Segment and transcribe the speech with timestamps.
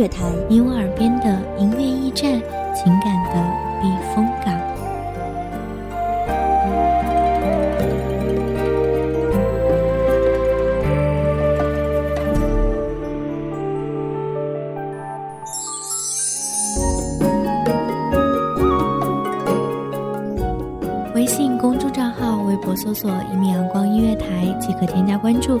[0.00, 2.40] 乐台，你我耳边的音乐驿站，
[2.74, 3.34] 情感的
[3.82, 4.58] 避风港。
[21.14, 25.60] 微信公众账号、微博搜索“一米阳光音乐台”即可添加关注。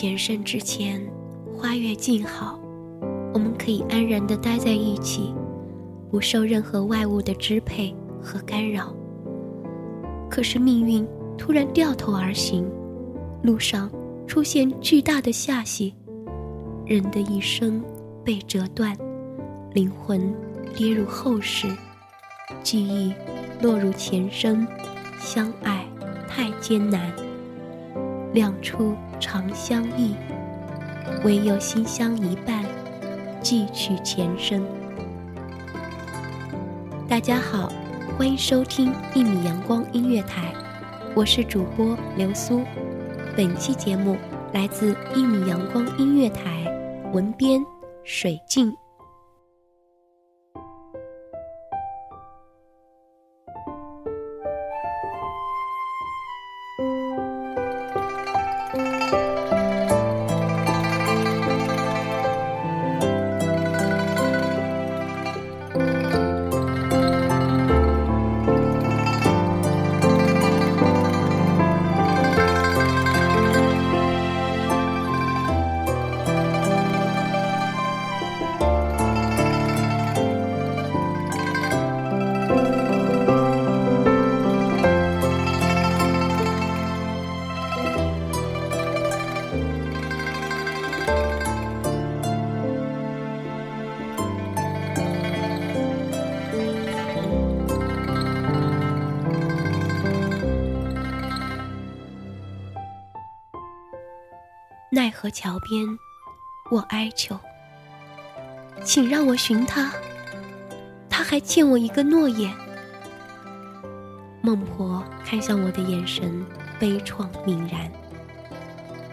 [0.00, 1.04] 前生之前，
[1.52, 2.56] 花月静好，
[3.34, 5.34] 我们可以安然地待在一起，
[6.08, 8.94] 不受任何外物的支配和干扰。
[10.30, 11.04] 可是命运
[11.36, 12.64] 突然掉头而行，
[13.42, 13.90] 路上
[14.24, 15.92] 出现巨大的下隙，
[16.86, 17.82] 人的一生
[18.24, 18.96] 被折断，
[19.72, 20.32] 灵魂
[20.76, 21.66] 跌入后世，
[22.62, 23.12] 记忆
[23.60, 24.64] 落入前生，
[25.18, 25.84] 相爱
[26.28, 27.12] 太艰难。
[28.38, 30.14] 两处长相忆，
[31.24, 32.64] 唯有心相一半，
[33.42, 34.64] 寄取前生。
[37.08, 37.72] 大家好，
[38.16, 40.54] 欢迎收听一米阳光音乐台，
[41.16, 42.62] 我是主播刘苏。
[43.36, 44.16] 本期节目
[44.52, 46.64] 来自一米阳光音乐台，
[47.12, 47.60] 文编
[48.04, 48.72] 水静。
[104.90, 105.86] 奈何桥边，
[106.72, 107.38] 我哀求，
[108.82, 109.92] 请让我寻他。
[111.08, 112.52] 他还欠我一个诺言。
[114.40, 116.44] 孟婆看向我的眼神
[116.80, 117.88] 悲怆泯然。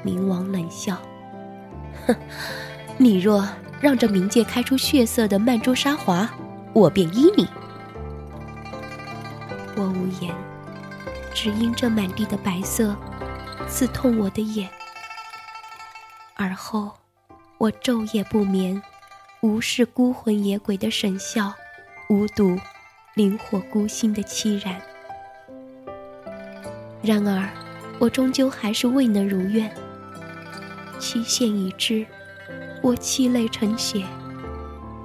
[0.03, 0.97] 冥王冷笑：“，
[2.07, 2.16] 哼
[2.97, 3.47] 你若
[3.81, 6.29] 让这冥界开出血色的曼珠沙华，
[6.73, 7.47] 我便依你。”
[9.75, 10.33] 我无言，
[11.33, 12.95] 只因这满地的白色
[13.67, 14.69] 刺痛我的眼。
[16.35, 16.91] 而后，
[17.57, 18.81] 我昼夜不眠，
[19.41, 21.53] 无视孤魂野鬼的神笑，
[22.09, 22.57] 无睹
[23.16, 24.81] 灵火孤星的凄然。
[27.01, 27.49] 然而，
[27.99, 29.69] 我终究还是未能如愿。
[30.99, 32.05] 期限已至，
[32.81, 34.03] 我泣泪成血，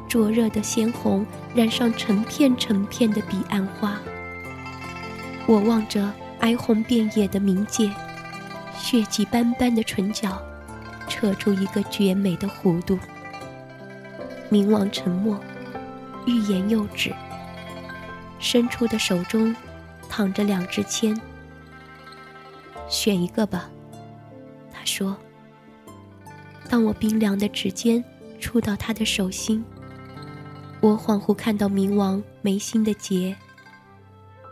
[0.09, 3.99] 灼热的鲜红染上成片成片的彼岸花。
[5.47, 7.91] 我望着哀鸿遍野的冥界，
[8.77, 10.41] 血迹斑斑的唇角。
[11.09, 12.97] 扯出一个绝美的弧度。
[14.49, 15.39] 冥王沉默，
[16.25, 17.13] 欲言又止。
[18.39, 19.55] 伸出的手中，
[20.09, 21.21] 躺着两支签。
[22.89, 23.69] 选一个吧，
[24.73, 25.17] 他说。
[26.69, 28.05] 当我冰凉的指尖
[28.39, 29.65] 触到他的手心，
[30.81, 33.37] 我恍惚看到冥王眉心的结。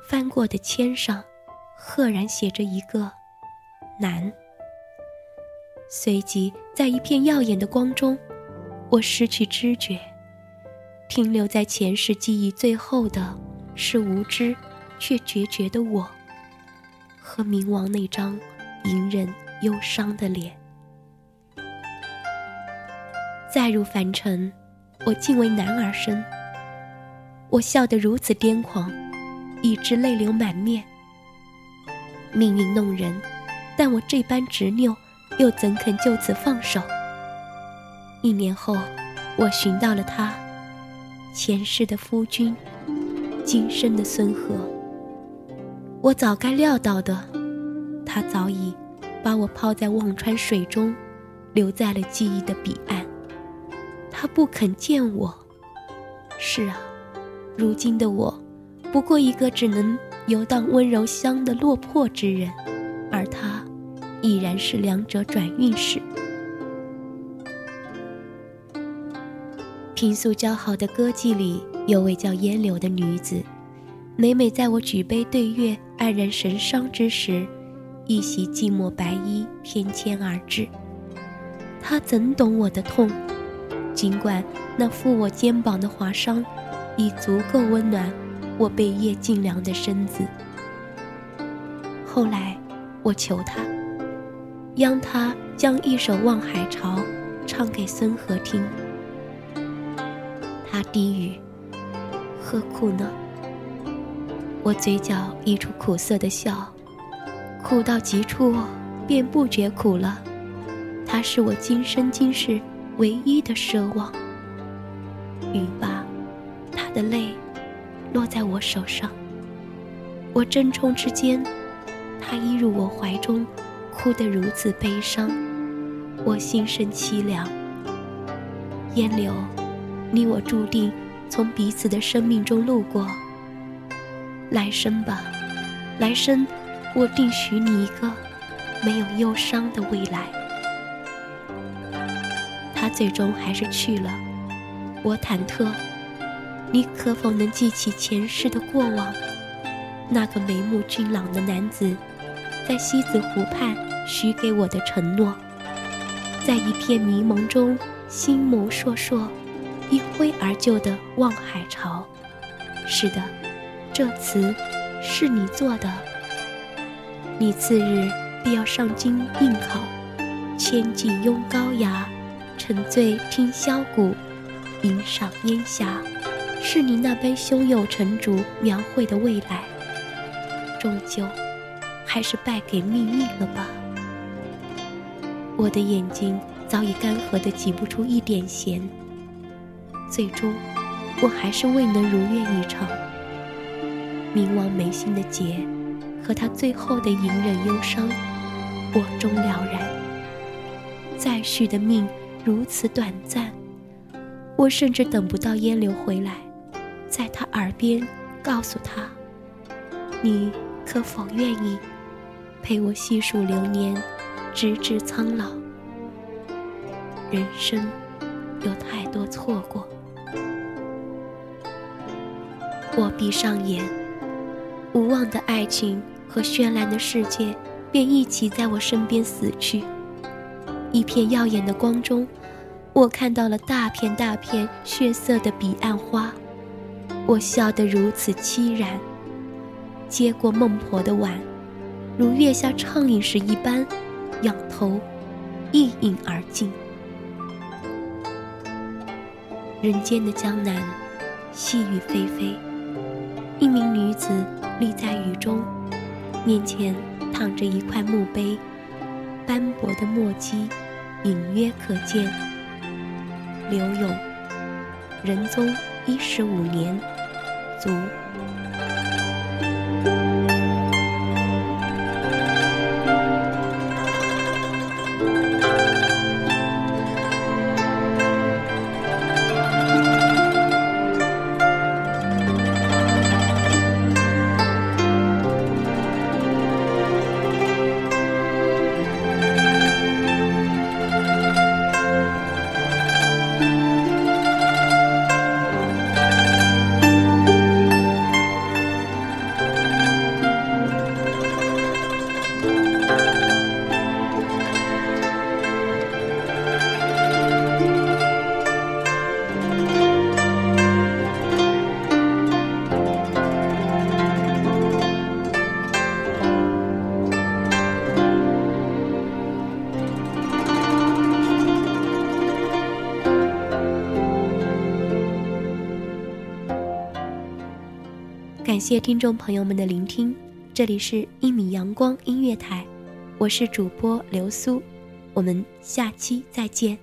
[0.09, 1.23] 翻过的签上，
[1.77, 3.13] 赫然写着一个
[4.01, 4.33] 难。
[5.89, 8.19] 随即，在一片耀眼的光中，
[8.91, 10.01] 我失去知觉，
[11.09, 13.35] 停留在前世记忆最后的
[13.75, 14.57] 是无知
[14.99, 16.07] 却决绝的我，
[17.21, 18.39] 和冥王那张
[18.85, 19.33] 隐忍
[19.63, 20.58] 忧伤的脸。
[23.59, 24.53] 再入凡尘，
[25.05, 26.25] 我竟为男儿身。
[27.51, 28.89] 我笑得如此癫狂，
[29.63, 30.85] 以致泪流满面。
[32.33, 33.21] 命运弄人，
[33.77, 34.97] 但我这般执拗，
[35.41, 36.81] 又怎肯就此放手？
[38.23, 38.77] 一年后，
[39.37, 40.33] 我寻到了他，
[41.35, 42.55] 前世的夫君，
[43.45, 44.55] 今生的孙和。
[46.01, 47.25] 我早该料到的，
[48.07, 48.73] 他早已
[49.21, 50.95] 把我抛在忘川水中，
[51.55, 53.05] 留在了记忆的彼岸。
[54.21, 55.33] 他不肯见我。
[56.41, 56.77] 是啊，
[57.57, 58.37] 如今的我，
[58.93, 62.51] 不过一个只能游荡温柔乡的落魄之人，
[63.13, 63.65] 而他，
[64.21, 66.03] 已然是两者转运使。
[69.95, 73.41] 平素交好的歌妓里，有位叫烟柳的女子，
[74.17, 77.47] 每每在我举杯对月、黯然神伤之时，
[78.07, 80.67] 一袭寂寞白衣翩跹而至。
[81.81, 83.09] 她怎懂我的痛？
[83.99, 84.45] 尽管
[84.77, 86.45] 那负我肩膀的华裳，
[86.97, 88.09] 已足够温暖
[88.57, 90.25] 我被夜浸凉的身子。
[92.07, 92.57] 后来，
[93.03, 93.61] 我求他，
[94.77, 96.97] 央他将一首《望海潮》
[97.45, 98.65] 唱给孙和听。
[100.71, 101.33] 他低语
[102.41, 103.11] ：“何苦呢？”
[104.63, 106.73] 我嘴角溢出苦涩的笑，
[107.65, 108.55] 苦到极处，
[109.09, 110.21] 便不觉苦了。
[111.05, 112.61] 他是我今生今世。
[112.99, 114.13] 唯一的奢望。
[115.53, 116.05] 雨罢，
[116.71, 117.29] 他的泪
[118.13, 119.11] 落在我手上。
[120.33, 121.43] 我争宠之间，
[122.21, 123.47] 他依入我怀中，
[123.93, 125.31] 哭得如此悲伤，
[126.25, 127.49] 我心生凄凉。
[128.95, 129.33] 烟柳，
[130.11, 130.93] 你我注定
[131.29, 133.09] 从彼此的生命中路过。
[134.51, 135.23] 来生吧，
[136.01, 136.47] 来生，
[136.97, 138.11] 我定许你一个
[138.85, 140.38] 没有忧伤的未来。
[142.89, 144.11] 最终还是去了，
[145.03, 145.67] 我忐忑，
[146.71, 149.13] 你可否能记起前世的过往？
[150.11, 151.95] 那个眉目俊朗的男子，
[152.67, 153.77] 在西子湖畔
[154.07, 155.35] 许给我的承诺，
[156.47, 159.27] 在一片迷蒙中，心眸烁烁，
[159.91, 162.07] 一挥而就的望海潮。
[162.87, 163.23] 是的，
[163.93, 164.55] 这词
[165.03, 165.93] 是你做的。
[167.39, 168.11] 你次日
[168.43, 169.81] 必要上京应考，
[170.59, 172.09] 千骑拥高崖。
[172.59, 174.13] 沉醉听箫鼓，
[174.83, 176.03] 吟赏烟霞，
[176.61, 179.63] 是你那般胸有成竹描绘的未来，
[180.81, 181.25] 终究
[182.05, 183.65] 还是败给命运了吧？
[185.57, 188.83] 我的眼睛早已干涸的挤不出一点咸，
[190.11, 190.53] 最终
[191.23, 192.87] 我还是未能如愿以偿。
[194.35, 195.61] 冥王眉心的结，
[196.27, 198.09] 和他最后的隐忍忧伤，
[198.93, 199.81] 我终了然。
[201.17, 202.07] 再续的命。
[202.49, 203.53] 如此短暂，
[204.57, 206.33] 我甚至等不到烟柳回来，
[207.07, 208.01] 在他耳边
[208.43, 209.07] 告诉他
[210.25, 210.51] ：“你
[210.87, 211.77] 可否愿意
[212.63, 213.95] 陪我细数流年，
[214.55, 215.45] 直至苍老？”
[217.31, 217.87] 人生
[218.63, 219.87] 有太多错过，
[222.97, 223.85] 我闭上眼，
[224.95, 227.55] 无望的爱情和绚烂的世界
[227.93, 229.85] 便一起在我身边死去。
[230.93, 232.27] 一片耀眼的光中。
[232.93, 236.33] 我看到了大片大片血色的彼岸花，
[237.27, 238.99] 我笑得如此凄然。
[240.09, 241.39] 接过孟婆的碗，
[242.17, 243.87] 如月下畅饮时一般，
[244.43, 244.99] 仰头
[245.71, 246.73] 一饮而尽。
[249.81, 250.75] 人间的江南，
[251.53, 252.57] 细雨霏霏，
[253.61, 254.29] 一名女子
[254.81, 255.63] 立在雨中，
[256.45, 256.95] 面前
[257.33, 258.59] 躺着一块墓碑，
[259.49, 260.69] 斑驳的墨迹
[261.25, 262.31] 隐约可见。
[263.71, 264.15] 刘永，
[265.25, 265.75] 仁宗
[266.05, 267.01] 一十五年，
[267.83, 267.89] 卒。
[328.69, 330.37] 感谢听众朋友们的聆听，
[330.75, 332.85] 这里是《一米阳光音乐台》，
[333.39, 334.83] 我是主播流苏，
[335.33, 336.99] 我们下期再见。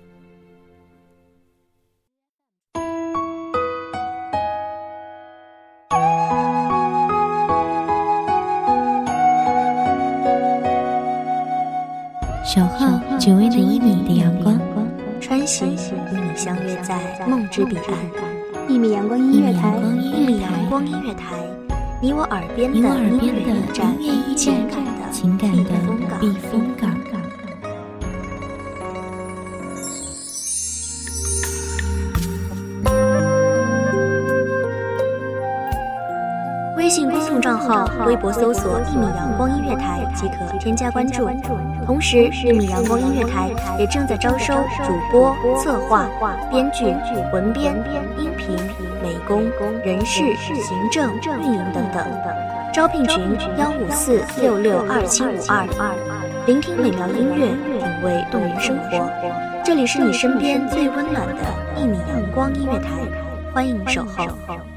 [12.44, 14.56] 守候只为那一米的阳光，
[15.20, 18.68] 穿行与你相约在梦之彼岸。
[18.68, 21.36] 一米阳光音乐台，一米阳光音乐台，
[21.98, 23.96] 你我耳边的音乐驿站，
[25.10, 25.70] 情感的
[26.20, 26.94] 避风港。
[36.76, 41.28] 微信公众账号、微博搜索“一米阳光音乐台”即可添加关注。
[41.84, 44.52] 同时，一米阳光音乐台也正在招收
[44.84, 46.06] 主播、策划、
[46.50, 46.84] 编剧、
[47.32, 47.74] 文编、
[49.26, 49.50] 工、
[49.84, 52.06] 人事、行政、运营等等。
[52.72, 55.66] 招聘群：幺五四六六二七五二。
[56.46, 59.10] 聆听美妙音乐，品味动人生活。
[59.64, 61.42] 这里是你身边最温暖的
[61.76, 62.90] 一米阳光音乐台，
[63.52, 64.75] 欢迎守候。